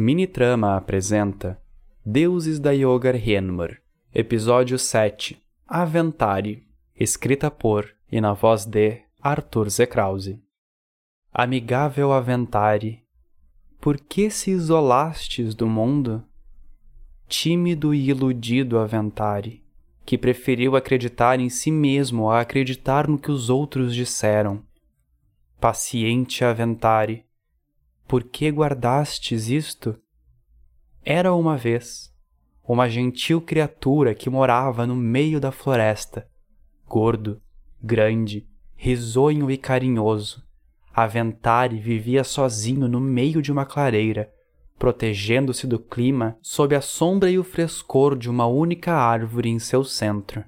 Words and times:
Minitrama 0.00 0.76
apresenta 0.76 1.60
Deuses 2.06 2.60
da 2.60 2.70
Yogar 2.70 3.16
Henmar, 3.16 3.78
Episódio 4.14 4.78
7 4.78 5.42
Aventari, 5.66 6.68
escrita 6.94 7.50
por 7.50 7.96
e 8.08 8.20
na 8.20 8.32
voz 8.32 8.64
de 8.64 9.02
Arthur 9.20 9.68
Zekrause. 9.68 10.40
Amigável 11.34 12.12
Aventari, 12.12 13.02
por 13.80 13.98
que 13.98 14.30
se 14.30 14.52
isolastes 14.52 15.52
do 15.52 15.66
mundo? 15.66 16.24
Tímido 17.26 17.92
e 17.92 18.08
iludido 18.08 18.78
Aventari, 18.78 19.64
que 20.06 20.16
preferiu 20.16 20.76
acreditar 20.76 21.40
em 21.40 21.48
si 21.48 21.72
mesmo 21.72 22.30
a 22.30 22.38
acreditar 22.38 23.08
no 23.08 23.18
que 23.18 23.32
os 23.32 23.50
outros 23.50 23.92
disseram. 23.92 24.62
Paciente 25.58 26.44
Aventari, 26.44 27.26
por 28.08 28.24
que 28.24 28.50
guardastes 28.50 29.50
isto? 29.50 29.94
Era 31.04 31.34
uma 31.34 31.58
vez 31.58 32.10
uma 32.66 32.88
gentil 32.88 33.40
criatura 33.40 34.14
que 34.14 34.28
morava 34.28 34.86
no 34.86 34.94
meio 34.94 35.40
da 35.40 35.50
floresta, 35.50 36.28
gordo, 36.86 37.40
grande, 37.82 38.46
risonho 38.74 39.50
e 39.50 39.56
carinhoso. 39.56 40.42
Aventari 40.94 41.78
vivia 41.78 42.24
sozinho 42.24 42.88
no 42.88 43.00
meio 43.00 43.40
de 43.40 43.50
uma 43.50 43.64
clareira, 43.64 44.30
protegendo-se 44.78 45.66
do 45.66 45.78
clima 45.78 46.36
sob 46.42 46.74
a 46.74 46.80
sombra 46.80 47.30
e 47.30 47.38
o 47.38 47.44
frescor 47.44 48.16
de 48.16 48.28
uma 48.28 48.46
única 48.46 48.92
árvore 48.92 49.48
em 49.48 49.58
seu 49.58 49.82
centro. 49.82 50.44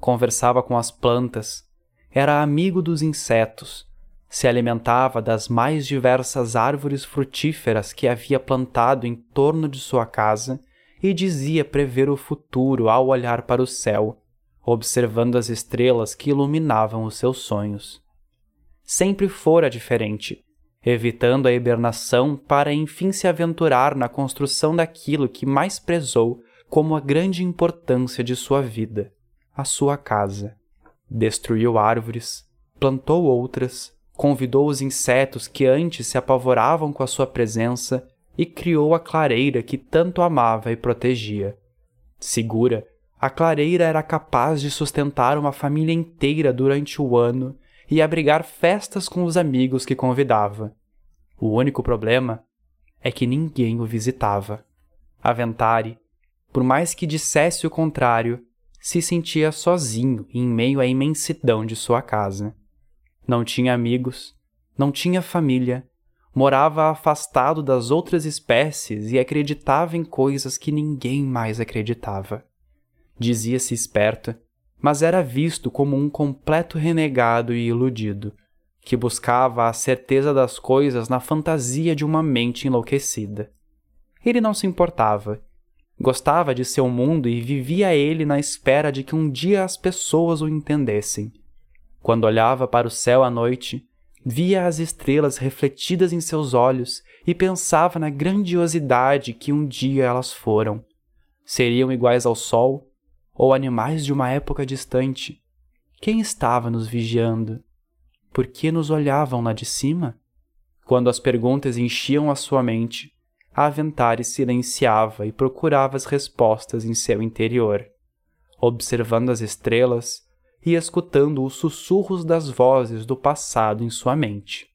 Conversava 0.00 0.62
com 0.62 0.76
as 0.76 0.90
plantas, 0.90 1.66
era 2.10 2.42
amigo 2.42 2.82
dos 2.82 3.00
insetos, 3.00 3.87
se 4.28 4.46
alimentava 4.46 5.22
das 5.22 5.48
mais 5.48 5.86
diversas 5.86 6.54
árvores 6.54 7.04
frutíferas 7.04 7.92
que 7.92 8.06
havia 8.06 8.38
plantado 8.38 9.06
em 9.06 9.14
torno 9.14 9.68
de 9.68 9.78
sua 9.78 10.04
casa 10.04 10.60
e 11.02 11.14
dizia 11.14 11.64
prever 11.64 12.10
o 12.10 12.16
futuro 12.16 12.88
ao 12.88 13.06
olhar 13.06 13.42
para 13.42 13.62
o 13.62 13.66
céu, 13.66 14.20
observando 14.62 15.36
as 15.36 15.48
estrelas 15.48 16.14
que 16.14 16.30
iluminavam 16.30 17.04
os 17.04 17.16
seus 17.16 17.38
sonhos. 17.38 18.02
Sempre 18.82 19.28
fora 19.28 19.70
diferente, 19.70 20.44
evitando 20.84 21.46
a 21.46 21.52
hibernação 21.52 22.36
para 22.36 22.72
enfim 22.72 23.12
se 23.12 23.26
aventurar 23.26 23.94
na 23.94 24.08
construção 24.08 24.76
daquilo 24.76 25.28
que 25.28 25.46
mais 25.46 25.78
prezou 25.78 26.40
como 26.68 26.94
a 26.94 27.00
grande 27.00 27.42
importância 27.42 28.22
de 28.22 28.36
sua 28.36 28.60
vida, 28.60 29.12
a 29.56 29.64
sua 29.64 29.96
casa. 29.96 30.54
Destruiu 31.10 31.78
árvores, 31.78 32.46
plantou 32.78 33.24
outras, 33.24 33.97
convidou 34.18 34.66
os 34.66 34.82
insetos 34.82 35.46
que 35.46 35.64
antes 35.64 36.08
se 36.08 36.18
apavoravam 36.18 36.92
com 36.92 37.04
a 37.04 37.06
sua 37.06 37.24
presença 37.24 38.04
e 38.36 38.44
criou 38.44 38.92
a 38.92 38.98
clareira 38.98 39.62
que 39.62 39.78
tanto 39.78 40.22
amava 40.22 40.72
e 40.72 40.76
protegia. 40.76 41.56
Segura, 42.18 42.84
a 43.20 43.30
clareira 43.30 43.84
era 43.84 44.02
capaz 44.02 44.60
de 44.60 44.72
sustentar 44.72 45.38
uma 45.38 45.52
família 45.52 45.92
inteira 45.92 46.52
durante 46.52 47.00
o 47.00 47.16
ano 47.16 47.56
e 47.88 48.02
abrigar 48.02 48.42
festas 48.42 49.08
com 49.08 49.22
os 49.22 49.36
amigos 49.36 49.86
que 49.86 49.94
convidava. 49.94 50.74
O 51.40 51.50
único 51.50 51.80
problema 51.80 52.42
é 53.00 53.12
que 53.12 53.24
ninguém 53.24 53.80
o 53.80 53.86
visitava. 53.86 54.64
Aventari, 55.22 55.96
por 56.52 56.64
mais 56.64 56.92
que 56.92 57.06
dissesse 57.06 57.68
o 57.68 57.70
contrário, 57.70 58.44
se 58.80 59.00
sentia 59.00 59.52
sozinho 59.52 60.26
em 60.34 60.44
meio 60.44 60.80
à 60.80 60.86
imensidão 60.86 61.64
de 61.64 61.76
sua 61.76 62.02
casa. 62.02 62.52
Não 63.28 63.44
tinha 63.44 63.74
amigos, 63.74 64.34
não 64.78 64.90
tinha 64.90 65.20
família, 65.20 65.86
morava 66.34 66.90
afastado 66.90 67.62
das 67.62 67.90
outras 67.90 68.24
espécies 68.24 69.12
e 69.12 69.18
acreditava 69.18 69.98
em 69.98 70.02
coisas 70.02 70.56
que 70.56 70.72
ninguém 70.72 71.24
mais 71.24 71.60
acreditava. 71.60 72.42
Dizia-se 73.18 73.74
esperto, 73.74 74.34
mas 74.80 75.02
era 75.02 75.22
visto 75.22 75.70
como 75.70 75.94
um 75.94 76.08
completo 76.08 76.78
renegado 76.78 77.52
e 77.52 77.66
iludido, 77.66 78.32
que 78.80 78.96
buscava 78.96 79.68
a 79.68 79.74
certeza 79.74 80.32
das 80.32 80.58
coisas 80.58 81.10
na 81.10 81.20
fantasia 81.20 81.94
de 81.94 82.06
uma 82.06 82.22
mente 82.22 82.66
enlouquecida. 82.66 83.52
Ele 84.24 84.40
não 84.40 84.54
se 84.54 84.66
importava. 84.66 85.42
Gostava 86.00 86.54
de 86.54 86.64
seu 86.64 86.88
mundo 86.88 87.28
e 87.28 87.42
vivia 87.42 87.94
ele 87.94 88.24
na 88.24 88.38
espera 88.38 88.90
de 88.90 89.04
que 89.04 89.14
um 89.14 89.30
dia 89.30 89.64
as 89.64 89.76
pessoas 89.76 90.40
o 90.40 90.48
entendessem. 90.48 91.30
Quando 92.02 92.24
olhava 92.24 92.66
para 92.66 92.86
o 92.86 92.90
céu 92.90 93.22
à 93.22 93.30
noite, 93.30 93.86
via 94.24 94.66
as 94.66 94.78
estrelas 94.78 95.38
refletidas 95.38 96.12
em 96.12 96.20
seus 96.20 96.54
olhos 96.54 97.02
e 97.26 97.34
pensava 97.34 97.98
na 97.98 98.10
grandiosidade 98.10 99.32
que 99.32 99.52
um 99.52 99.66
dia 99.66 100.04
elas 100.04 100.32
foram. 100.32 100.84
Seriam 101.44 101.90
iguais 101.90 102.26
ao 102.26 102.34
sol 102.34 102.90
ou 103.34 103.54
animais 103.54 104.04
de 104.04 104.12
uma 104.12 104.30
época 104.30 104.66
distante? 104.66 105.42
Quem 106.00 106.20
estava 106.20 106.70
nos 106.70 106.86
vigiando? 106.86 107.62
Por 108.32 108.46
que 108.46 108.70
nos 108.70 108.90
olhavam 108.90 109.42
lá 109.42 109.52
de 109.52 109.64
cima? 109.64 110.18
Quando 110.84 111.10
as 111.10 111.18
perguntas 111.18 111.76
enchiam 111.76 112.30
a 112.30 112.34
sua 112.34 112.62
mente, 112.62 113.12
a 113.54 113.66
Aventare 113.66 114.22
silenciava 114.22 115.26
e 115.26 115.32
procurava 115.32 115.96
as 115.96 116.04
respostas 116.04 116.84
em 116.84 116.94
seu 116.94 117.20
interior. 117.20 117.84
Observando 118.60 119.30
as 119.30 119.40
estrelas, 119.40 120.27
e 120.68 120.74
escutando 120.74 121.44
os 121.44 121.54
sussurros 121.54 122.24
das 122.24 122.50
vozes 122.50 123.06
do 123.06 123.16
passado 123.16 123.82
em 123.82 123.90
sua 123.90 124.14
mente. 124.14 124.68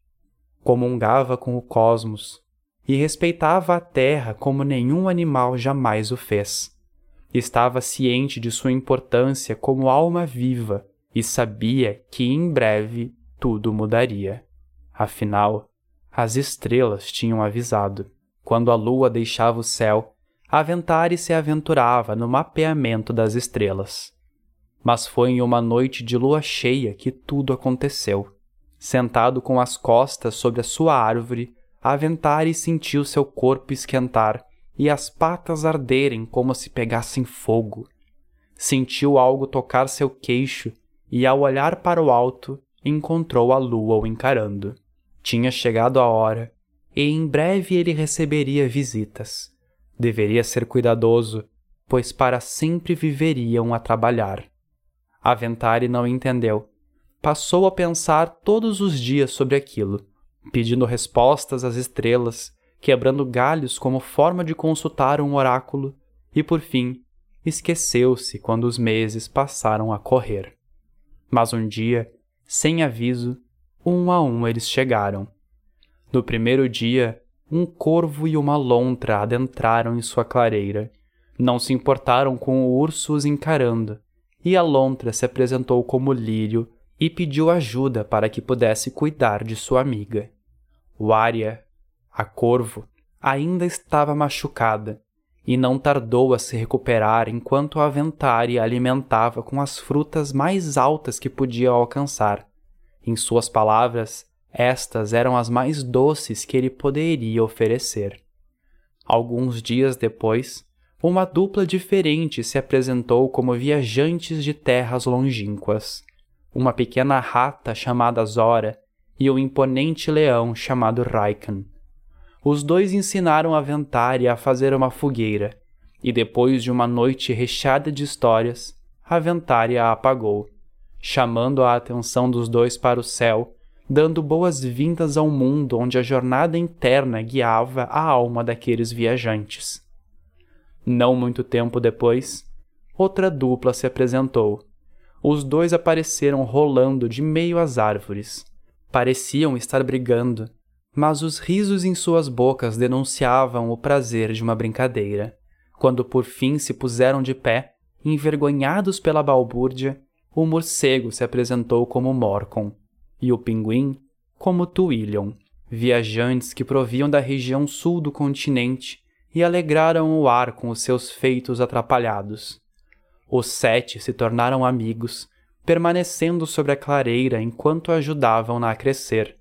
Comungava 0.64 1.38
com 1.38 1.56
o 1.56 1.62
cosmos 1.62 2.42
e 2.88 2.96
respeitava 2.96 3.76
a 3.76 3.80
terra 3.80 4.34
como 4.34 4.64
nenhum 4.64 5.08
animal 5.08 5.58
jamais 5.58 6.12
o 6.12 6.18
fez. 6.18 6.76
Estava 7.34 7.82
ciente 7.82 8.40
de 8.40 8.52
sua 8.52 8.72
importância 8.72 9.56
como 9.56 9.90
alma 9.90 10.26
viva 10.26 10.86
e 11.14 11.22
sabia 11.24 12.02
que 12.12 12.26
em 12.26 12.52
breve 12.52 13.14
tudo 13.40 13.74
mudaria. 13.74 14.44
Afinal, 14.94 15.70
as 16.12 16.36
estrelas 16.36 17.12
tinham 17.12 17.42
avisado. 17.42 18.12
Quando 18.44 18.72
a 18.72 18.76
lua 18.76 19.10
deixava 19.10 19.60
o 19.60 19.64
céu, 19.64 20.14
Aventare 20.54 21.18
se 21.18 21.34
aventurava 21.34 22.16
no 22.16 22.28
mapeamento 22.28 23.12
das 23.12 23.34
estrelas. 23.34 24.13
Mas 24.84 25.08
foi 25.08 25.32
em 25.32 25.42
uma 25.42 25.62
noite 25.62 26.04
de 26.04 26.18
lua 26.18 26.42
cheia 26.42 26.94
que 26.94 27.12
tudo 27.12 27.54
aconteceu. 27.54 28.36
Sentado 28.78 29.42
com 29.42 29.60
as 29.60 29.78
costas 29.78 30.36
sobre 30.36 30.60
a 30.60 30.64
sua 30.64 30.94
árvore, 30.96 31.54
Aventare 31.82 32.54
sentiu 32.54 33.04
seu 33.04 33.26
corpo 33.26 33.74
esquentar 33.74 34.46
e 34.78 34.90
as 34.90 35.10
patas 35.10 35.66
arderem 35.66 36.26
como 36.26 36.54
se 36.54 36.70
pegassem 36.70 37.24
fogo. 37.24 37.88
Sentiu 38.56 39.18
algo 39.18 39.48
tocar 39.48 39.88
seu 39.88 40.10
queixo 40.10 40.72
e, 41.12 41.26
ao 41.26 41.42
olhar 41.42 41.78
para 41.78 42.02
o 42.02 42.10
alto, 42.10 42.60
encontrou 42.84 43.52
a 43.54 43.58
lua 43.58 43.98
o 43.98 44.08
encarando. 44.08 44.76
Tinha 45.22 45.52
chegado 45.52 46.00
a 46.00 46.08
hora 46.08 46.52
e 46.96 47.10
em 47.10 47.28
breve 47.28 47.76
ele 47.76 47.92
receberia 47.92 48.68
visitas. 48.68 49.52
Deveria 49.98 50.44
ser 50.44 50.66
cuidadoso, 50.66 51.46
pois 51.88 52.12
para 52.12 52.40
sempre 52.40 52.96
viveriam 52.96 53.74
a 53.74 53.80
trabalhar. 53.80 54.53
Aventari 55.24 55.88
não 55.88 56.06
entendeu. 56.06 56.68
Passou 57.22 57.66
a 57.66 57.72
pensar 57.72 58.28
todos 58.44 58.82
os 58.82 59.00
dias 59.00 59.32
sobre 59.32 59.56
aquilo, 59.56 60.06
pedindo 60.52 60.86
respostas 60.86 61.64
às 61.64 61.76
estrelas, 61.76 62.54
quebrando 62.82 63.26
galhos 63.26 63.80
como 63.80 64.02
forma 64.02 64.44
de 64.44 64.54
consultar 64.54 65.22
um 65.22 65.36
oráculo, 65.36 65.96
e 66.36 66.44
por 66.44 66.60
fim, 66.60 67.02
esqueceu-se 67.46 68.38
quando 68.40 68.66
os 68.66 68.78
meses 68.78 69.26
passaram 69.26 69.94
a 69.94 69.98
correr. 69.98 70.58
Mas 71.32 71.54
um 71.54 71.66
dia, 71.66 72.12
sem 72.44 72.84
aviso, 72.84 73.40
um 73.86 74.12
a 74.12 74.22
um 74.22 74.46
eles 74.46 74.70
chegaram. 74.70 75.28
No 76.12 76.22
primeiro 76.22 76.68
dia, 76.68 77.22
um 77.50 77.66
corvo 77.66 78.28
e 78.28 78.36
uma 78.36 78.58
lontra 78.58 79.20
adentraram 79.20 79.98
em 79.98 80.02
sua 80.02 80.26
clareira. 80.26 80.92
Não 81.40 81.58
se 81.58 81.72
importaram 81.72 82.36
com 82.36 82.66
o 82.66 82.78
urso 82.78 83.14
os 83.14 83.24
encarando, 83.24 84.00
e 84.44 84.58
a 84.58 84.62
lontra 84.62 85.14
se 85.14 85.26
apresentou 85.26 85.84
como 85.84 86.12
lírio 86.12 86.70
e 87.00 87.10
pediu 87.10 87.50
ajuda 87.50 88.04
para 88.04 88.30
que 88.30 88.42
pudesse 88.42 88.92
cuidar 88.92 89.44
de 89.44 89.56
sua 89.56 89.82
amiga. 89.82 90.30
O 90.98 91.14
Ária, 91.14 91.64
a 92.12 92.24
corvo, 92.24 92.88
ainda 93.22 93.66
estava 93.66 94.14
machucada 94.14 95.02
e 95.46 95.58
não 95.58 95.78
tardou 95.78 96.34
a 96.34 96.40
se 96.40 96.56
recuperar 96.56 97.28
enquanto 97.28 97.80
a 97.80 97.86
Aventari 97.86 98.58
alimentava 98.58 99.44
com 99.44 99.60
as 99.60 99.78
frutas 99.78 100.32
mais 100.32 100.78
altas 100.78 101.20
que 101.20 101.30
podia 101.30 101.70
alcançar. 101.70 102.48
Em 103.06 103.16
suas 103.16 103.50
palavras, 103.50 104.26
estas 104.52 105.14
eram 105.14 105.36
as 105.36 105.50
mais 105.50 105.84
doces 105.84 106.46
que 106.46 106.56
ele 106.56 106.70
poderia 106.70 107.44
oferecer. 107.44 108.22
Alguns 109.06 109.62
dias 109.62 109.98
depois, 109.98 110.66
uma 111.06 111.26
dupla 111.26 111.68
diferente 111.68 112.46
se 112.46 112.58
apresentou 112.58 113.28
como 113.28 113.54
viajantes 113.54 114.42
de 114.42 114.54
terras 114.54 115.04
longínquas. 115.04 116.02
Uma 116.56 116.72
pequena 116.72 117.20
rata 117.20 117.76
chamada 117.76 118.24
Zora 118.24 118.80
e 119.20 119.30
um 119.30 119.38
imponente 119.38 120.10
leão 120.10 120.56
chamado 120.56 121.04
Raikan. 121.04 121.66
os 122.42 122.64
dois 122.64 122.94
ensinaram 122.94 123.54
Aventari 123.54 124.30
a 124.30 124.38
fazer 124.38 124.74
uma 124.74 124.90
fogueira, 124.90 125.50
e 126.02 126.10
depois 126.10 126.64
de 126.64 126.72
uma 126.72 126.88
noite 126.88 127.34
recheada 127.34 127.92
de 127.92 128.02
histórias, 128.02 128.74
Aventari 129.04 129.78
a 129.78 129.92
apagou, 129.92 130.48
chamando 131.02 131.64
a 131.64 131.76
atenção 131.76 132.32
dos 132.32 132.48
dois 132.48 132.78
para 132.78 132.98
o 132.98 133.04
céu, 133.04 133.54
dando 133.90 134.24
boas-vindas 134.24 135.18
ao 135.18 135.30
mundo 135.30 135.78
onde 135.78 135.98
a 135.98 136.02
jornada 136.02 136.58
interna 136.58 137.22
guiava 137.22 137.84
a 137.84 138.02
alma 138.02 138.42
daqueles 138.42 138.90
viajantes. 138.90 139.84
Não 140.86 141.16
muito 141.16 141.44
tempo 141.44 141.80
depois, 141.80 142.46
outra 142.98 143.32
dupla 143.32 143.74
se 143.74 143.88
apresentou. 143.88 144.66
Os 145.22 145.44
dois 145.44 145.72
apareceram 145.72 146.44
rolando 146.44 147.08
de 147.08 147.22
meio 147.22 147.58
às 147.58 147.78
árvores. 147.78 148.46
Pareciam 148.92 149.56
estar 149.56 149.82
brigando, 149.84 150.50
mas 150.96 151.22
os 151.22 151.40
risos 151.40 151.86
em 151.86 151.96
suas 151.96 152.28
bocas 152.28 152.78
denunciavam 152.78 153.72
o 153.72 153.78
prazer 153.78 154.34
de 154.34 154.44
uma 154.44 154.54
brincadeira. 154.54 155.38
Quando 155.80 156.04
por 156.04 156.26
fim 156.26 156.60
se 156.60 156.74
puseram 156.74 157.22
de 157.22 157.34
pé, 157.34 157.74
envergonhados 158.04 159.00
pela 159.00 159.24
balbúrdia, 159.24 160.02
o 160.36 160.46
morcego 160.46 161.12
se 161.12 161.24
apresentou 161.24 161.86
como 161.88 162.14
Morcon 162.14 162.74
e 163.22 163.32
o 163.32 163.38
pinguim 163.38 164.00
como 164.38 164.66
Twillion, 164.66 165.32
viajantes 165.70 166.54
que 166.54 166.66
proviam 166.66 167.10
da 167.10 167.20
região 167.20 167.66
sul 167.66 168.02
do 168.02 168.12
continente 168.12 169.03
e 169.34 169.44
alegraram 169.44 170.20
o 170.20 170.28
ar 170.28 170.54
com 170.54 170.70
os 170.70 170.82
seus 170.82 171.12
feitos 171.12 171.60
atrapalhados. 171.60 172.62
Os 173.30 173.48
sete 173.48 174.00
se 174.00 174.14
tornaram 174.14 174.64
amigos, 174.64 175.28
permanecendo 175.66 176.46
sobre 176.46 176.72
a 176.72 176.76
clareira 176.76 177.42
enquanto 177.42 177.92
ajudavam-na 177.92 178.70
a 178.70 178.76
crescer. 178.76 179.36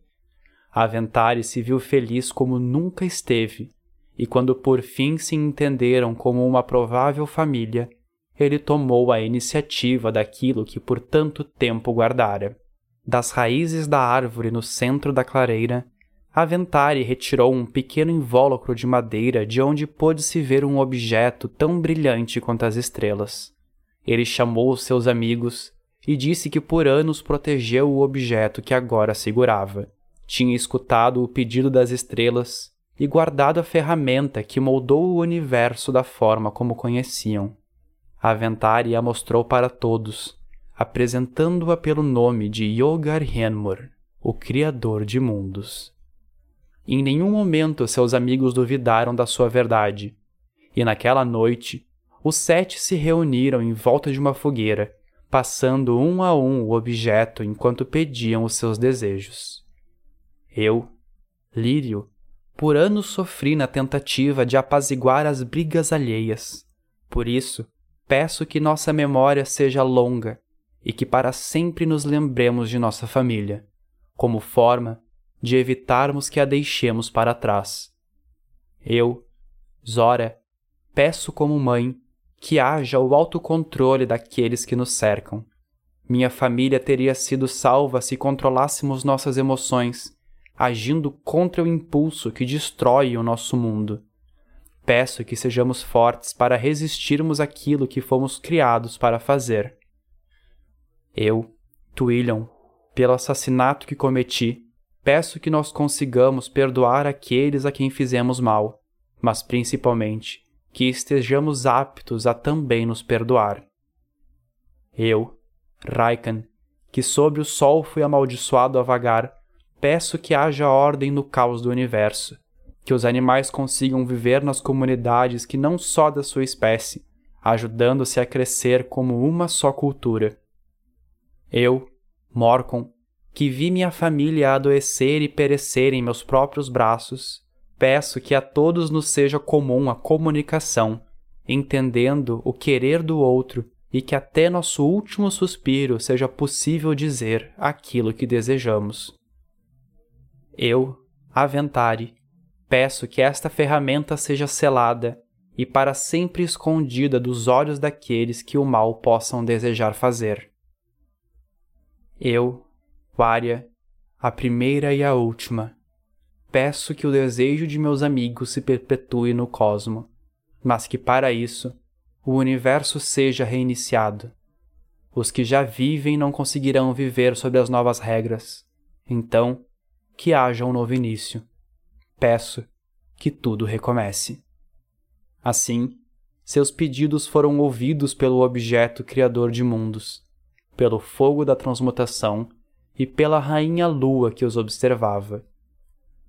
Aventari 0.73 1.45
se 1.45 1.61
viu 1.61 1.79
feliz 1.79 2.33
como 2.33 2.59
nunca 2.59 3.05
esteve, 3.05 3.71
e 4.17 4.27
quando 4.27 4.55
por 4.55 4.81
fim 4.81 5.19
se 5.19 5.35
entenderam 5.35 6.15
como 6.15 6.47
uma 6.47 6.63
provável 6.63 7.27
família, 7.27 7.91
ele 8.39 8.59
tomou 8.59 9.13
a 9.13 9.21
iniciativa 9.21 10.11
daquilo 10.11 10.65
que 10.65 10.81
por 10.81 10.99
tanto 10.99 11.45
tempo 11.45 11.93
guardara. 11.93 12.57
Das 13.07 13.31
raízes 13.33 13.87
da 13.87 13.99
árvore 13.99 14.51
no 14.51 14.63
centro 14.63 15.13
da 15.13 15.25
clareira, 15.25 15.85
Aventari 16.35 17.03
retirou 17.03 17.53
um 17.53 17.67
pequeno 17.67 18.11
invólucro 18.11 18.75
de 18.75 18.87
madeira 18.87 19.45
de 19.45 19.61
onde 19.61 19.87
pôde-se 19.87 20.41
ver 20.41 20.65
um 20.65 20.79
objeto 20.79 21.47
tão 21.47 21.79
brilhante 21.79 22.41
quanto 22.41 22.65
as 22.65 22.75
estrelas. 22.75 23.53
Ele 24.07 24.25
chamou 24.25 24.75
seus 24.75 25.07
amigos 25.07 25.75
e 26.07 26.17
disse 26.17 26.49
que 26.49 26.61
por 26.61 26.89
anos 26.89 27.21
protegeu 27.21 27.91
o 27.91 28.01
objeto 28.01 28.63
que 28.63 28.73
agora 28.73 29.15
segurava. 29.15 29.89
Tinha 30.27 30.57
escutado 30.57 31.23
o 31.23 31.29
pedido 31.29 31.71
das 31.71 31.91
estrelas 31.91 32.73
e 32.99 33.07
guardado 33.07 33.61
a 33.61 33.63
ferramenta 33.63 34.43
que 34.43 34.59
moldou 34.59 35.05
o 35.05 35.21
universo 35.21 35.93
da 35.93 36.03
forma 36.03 36.51
como 36.51 36.75
conheciam. 36.75 37.55
Aventari 38.23 38.97
a 38.97 39.03
mostrou 39.03 39.45
para 39.45 39.69
todos, 39.69 40.39
apresentando-a 40.75 41.77
pelo 41.77 42.03
nome 42.03 42.49
de 42.49 42.65
Yogar 42.65 43.23
Henmur, 43.23 43.91
o 44.19 44.33
Criador 44.33 45.05
de 45.05 45.21
Mundos. 45.21 45.93
Em 46.87 47.03
nenhum 47.03 47.31
momento 47.31 47.87
seus 47.87 48.13
amigos 48.13 48.53
duvidaram 48.53 49.15
da 49.15 49.27
sua 49.27 49.49
verdade, 49.49 50.17
e 50.75 50.85
naquela 50.85 51.25
noite 51.25 51.87
os 52.25 52.37
sete 52.37 52.79
se 52.79 52.95
reuniram 52.95 53.63
em 53.63 53.73
volta 53.73 54.13
de 54.13 54.19
uma 54.19 54.35
fogueira, 54.35 54.95
passando 55.31 55.99
um 55.99 56.23
a 56.23 56.35
um 56.35 56.63
o 56.63 56.73
objeto 56.73 57.43
enquanto 57.43 57.85
pediam 57.85 58.45
os 58.45 58.55
seus 58.55 58.79
desejos. 58.79 59.65
Eu, 60.55 60.89
Lírio, 61.55 62.09
por 62.57 62.77
anos 62.77 63.07
sofri 63.07 63.57
na 63.57 63.67
tentativa 63.67 64.47
de 64.47 64.57
apaziguar 64.57 65.27
as 65.27 65.43
brigas 65.43 65.93
alheias. 65.93 66.65
Por 67.09 67.27
isso, 67.27 67.67
peço 68.07 68.47
que 68.47 68.61
nossa 68.61 68.93
memória 68.93 69.45
seja 69.45 69.83
longa 69.83 70.39
e 70.85 70.93
que 70.93 71.07
para 71.07 71.33
sempre 71.33 71.87
nos 71.87 72.05
lembremos 72.05 72.69
de 72.69 72.79
nossa 72.79 73.07
família, 73.07 73.67
como 74.17 74.39
forma 74.39 75.02
de 75.43 75.57
evitarmos 75.57 76.29
que 76.29 76.39
a 76.39 76.45
deixemos 76.45 77.11
para 77.11 77.35
trás. 77.35 77.93
Eu, 78.81 79.27
Zora, 79.89 80.39
peço 80.95 81.33
como 81.33 81.59
mãe 81.59 81.97
que 82.41 82.59
haja 82.59 82.99
o 82.99 83.15
autocontrole 83.15 84.07
daqueles 84.07 84.65
que 84.65 84.77
nos 84.77 84.93
cercam. 84.93 85.45
Minha 86.09 86.31
família 86.31 86.79
teria 86.79 87.15
sido 87.15 87.49
salva 87.49 88.01
se 88.01 88.17
controlássemos 88.17 89.05
nossas 89.05 89.37
emoções, 89.37 90.17
agindo 90.57 91.11
contra 91.11 91.63
o 91.63 91.67
impulso 91.67 92.31
que 92.31 92.45
destrói 92.45 93.17
o 93.17 93.23
nosso 93.23 93.57
mundo. 93.57 94.05
Peço 94.85 95.25
que 95.25 95.37
sejamos 95.37 95.83
fortes 95.83 96.33
para 96.33 96.57
resistirmos 96.57 97.41
aquilo 97.41 97.87
que 97.87 98.01
fomos 98.01 98.39
criados 98.39 98.99
para 98.99 99.21
fazer. 99.21 99.79
Eu, 101.15 101.55
Twillion, 101.95 102.47
pelo 102.95 103.13
assassinato 103.13 103.87
que 103.87 103.95
cometi, 103.95 104.67
peço 105.03 105.41
que 105.41 105.51
nós 105.51 105.73
consigamos 105.73 106.49
perdoar 106.49 107.07
aqueles 107.07 107.67
a 107.67 107.73
quem 107.73 107.91
fizemos 107.91 108.39
mal, 108.41 108.81
mas 109.21 109.43
principalmente 109.43 110.43
que 110.73 110.89
estejamos 110.89 111.67
aptos 111.67 112.27
a 112.27 112.33
também 112.33 112.87
nos 112.87 113.03
perdoar. 113.03 113.63
Eu, 114.97 115.39
Raikan, 115.87 116.45
que 116.91 117.03
sobre 117.03 117.41
o 117.41 117.45
sol 117.45 117.83
fui 117.83 118.03
amaldiçoado 118.03 118.79
a 118.79 118.83
vagar, 118.83 119.35
peço 119.81 120.19
que 120.19 120.35
haja 120.35 120.69
ordem 120.69 121.11
no 121.11 121.25
caos 121.25 121.61
do 121.61 121.71
universo, 121.71 122.39
que 122.85 122.95
os 122.95 123.05
animais 123.05 123.51
consigam 123.51 124.07
viver 124.07 124.43
nas 124.43 124.61
comunidades 124.61 125.45
que 125.45 125.57
não 125.57 125.77
só 125.77 126.11
da 126.11 126.23
sua 126.23 126.45
espécie, 126.45 127.05
ajudando-se 127.43 128.21
a 128.21 128.27
crescer 128.27 128.89
como 128.89 129.27
uma 129.27 129.49
só 129.49 129.73
cultura. 129.73 130.39
Eu, 131.51 131.89
Morcon, 132.33 132.93
que 133.35 133.49
vi 133.49 133.71
minha 133.71 133.91
família 133.91 134.55
adoecer 134.55 135.23
e 135.23 135.29
perecer 135.29 135.95
em 135.95 136.03
meus 136.03 136.23
próprios 136.23 136.69
braços, 136.69 137.43
peço 137.79 138.21
que 138.21 138.35
a 138.35 138.41
todos 138.41 138.91
nos 138.91 139.09
seja 139.09 139.39
comum 139.39 139.91
a 139.91 139.95
comunicação, 139.95 141.03
entendendo 141.49 142.41
o 142.45 142.53
querer 142.53 143.03
do 143.03 143.19
outro 143.19 143.65
e 143.93 144.01
que 144.01 144.15
até 144.15 144.49
nosso 144.49 144.85
último 144.87 145.31
suspiro 145.31 146.01
seja 146.01 146.29
possível 146.29 146.95
dizer 146.95 147.53
aquilo 147.57 148.13
que 148.13 148.27
desejamos. 148.27 149.19
Eu, 150.57 150.99
Aventari, 151.35 152.15
peço 152.69 153.07
que 153.07 153.21
esta 153.21 153.51
ferramenta 153.51 154.17
seja 154.17 154.47
selada 154.47 155.21
e 155.57 155.67
para 155.67 155.93
sempre 155.93 156.43
escondida 156.43 157.21
dos 157.21 157.49
olhos 157.49 157.79
daqueles 157.79 158.43
que 158.43 158.57
o 158.57 158.65
mal 158.65 158.97
possam 158.97 159.45
desejar 159.45 159.95
fazer. 159.95 160.51
Eu, 162.19 162.67
Vária, 163.15 163.69
a 164.19 164.31
primeira 164.31 164.95
e 164.95 165.05
a 165.05 165.13
última. 165.13 165.77
Peço 166.51 166.95
que 166.95 167.07
o 167.07 167.13
desejo 167.13 167.67
de 167.67 167.79
meus 167.79 168.03
amigos 168.03 168.51
se 168.51 168.63
perpetue 168.63 169.35
no 169.35 169.47
cosmo, 169.47 170.09
mas 170.65 170.87
que 170.87 170.97
para 170.97 171.31
isso 171.31 171.79
o 172.25 172.33
universo 172.33 172.99
seja 172.99 173.45
reiniciado. 173.45 174.33
Os 175.15 175.31
que 175.31 175.45
já 175.45 175.63
vivem 175.63 176.17
não 176.17 176.33
conseguirão 176.33 176.95
viver 176.95 177.37
sob 177.37 177.59
as 177.59 177.69
novas 177.69 177.99
regras. 177.99 178.67
Então, 179.07 179.63
que 180.17 180.33
haja 180.33 180.65
um 180.65 180.73
novo 180.73 180.95
início. 180.95 181.43
Peço 182.19 182.65
que 183.17 183.31
tudo 183.31 183.67
recomece. 183.67 184.43
Assim, 185.45 185.99
seus 186.43 186.71
pedidos 186.71 187.27
foram 187.27 187.59
ouvidos 187.59 188.15
pelo 188.15 188.41
objeto 188.41 189.05
criador 189.05 189.51
de 189.51 189.63
mundos, 189.63 190.25
pelo 190.75 190.99
fogo 190.99 191.45
da 191.45 191.55
transmutação 191.55 192.49
e 192.99 193.07
pela 193.07 193.39
rainha 193.39 193.87
lua 193.87 194.31
que 194.31 194.45
os 194.45 194.57
observava. 194.57 195.45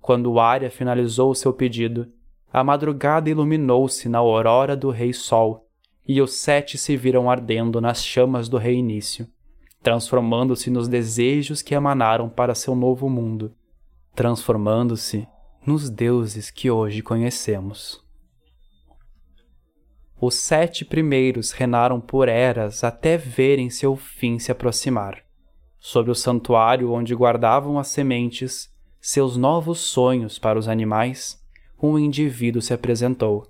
Quando 0.00 0.38
Arya 0.38 0.70
finalizou 0.70 1.34
seu 1.34 1.52
pedido, 1.52 2.06
a 2.52 2.62
madrugada 2.62 3.28
iluminou-se 3.28 4.08
na 4.08 4.18
aurora 4.18 4.76
do 4.76 4.90
Rei 4.90 5.12
Sol, 5.12 5.66
e 6.06 6.20
os 6.20 6.34
sete 6.34 6.76
se 6.76 6.96
viram 6.96 7.30
ardendo 7.30 7.80
nas 7.80 8.04
chamas 8.04 8.48
do 8.48 8.58
reinício, 8.58 9.26
transformando-se 9.82 10.70
nos 10.70 10.86
desejos 10.86 11.62
que 11.62 11.74
emanaram 11.74 12.28
para 12.28 12.54
seu 12.54 12.74
novo 12.74 13.08
mundo, 13.08 13.54
transformando-se 14.14 15.26
nos 15.66 15.88
deuses 15.88 16.50
que 16.50 16.70
hoje 16.70 17.02
conhecemos. 17.02 18.04
Os 20.20 20.34
sete 20.34 20.84
primeiros 20.84 21.50
reinaram 21.50 22.00
por 22.00 22.28
eras 22.28 22.84
até 22.84 23.16
verem 23.16 23.68
seu 23.70 23.96
fim 23.96 24.38
se 24.38 24.52
aproximar. 24.52 25.23
Sobre 25.86 26.10
o 26.10 26.14
santuário 26.14 26.90
onde 26.92 27.14
guardavam 27.14 27.78
as 27.78 27.88
sementes, 27.88 28.72
seus 28.98 29.36
novos 29.36 29.80
sonhos 29.80 30.38
para 30.38 30.58
os 30.58 30.66
animais, 30.66 31.38
um 31.80 31.98
indivíduo 31.98 32.62
se 32.62 32.72
apresentou, 32.72 33.46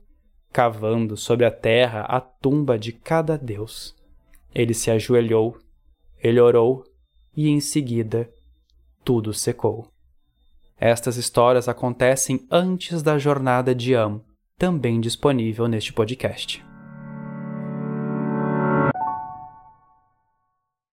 cavando 0.52 1.16
sobre 1.16 1.46
a 1.46 1.50
terra 1.52 2.00
a 2.00 2.20
tumba 2.20 2.76
de 2.76 2.90
cada 2.90 3.38
deus. 3.38 3.94
Ele 4.52 4.74
se 4.74 4.90
ajoelhou, 4.90 5.56
ele 6.18 6.40
orou 6.40 6.82
e 7.36 7.48
em 7.48 7.60
seguida 7.60 8.28
tudo 9.04 9.32
secou. 9.32 9.86
Estas 10.76 11.16
histórias 11.16 11.68
acontecem 11.68 12.44
antes 12.50 13.00
da 13.00 13.16
jornada 13.16 13.72
de 13.72 13.94
Am, 13.94 14.20
também 14.58 15.00
disponível 15.00 15.68
neste 15.68 15.92
podcast. 15.92 16.64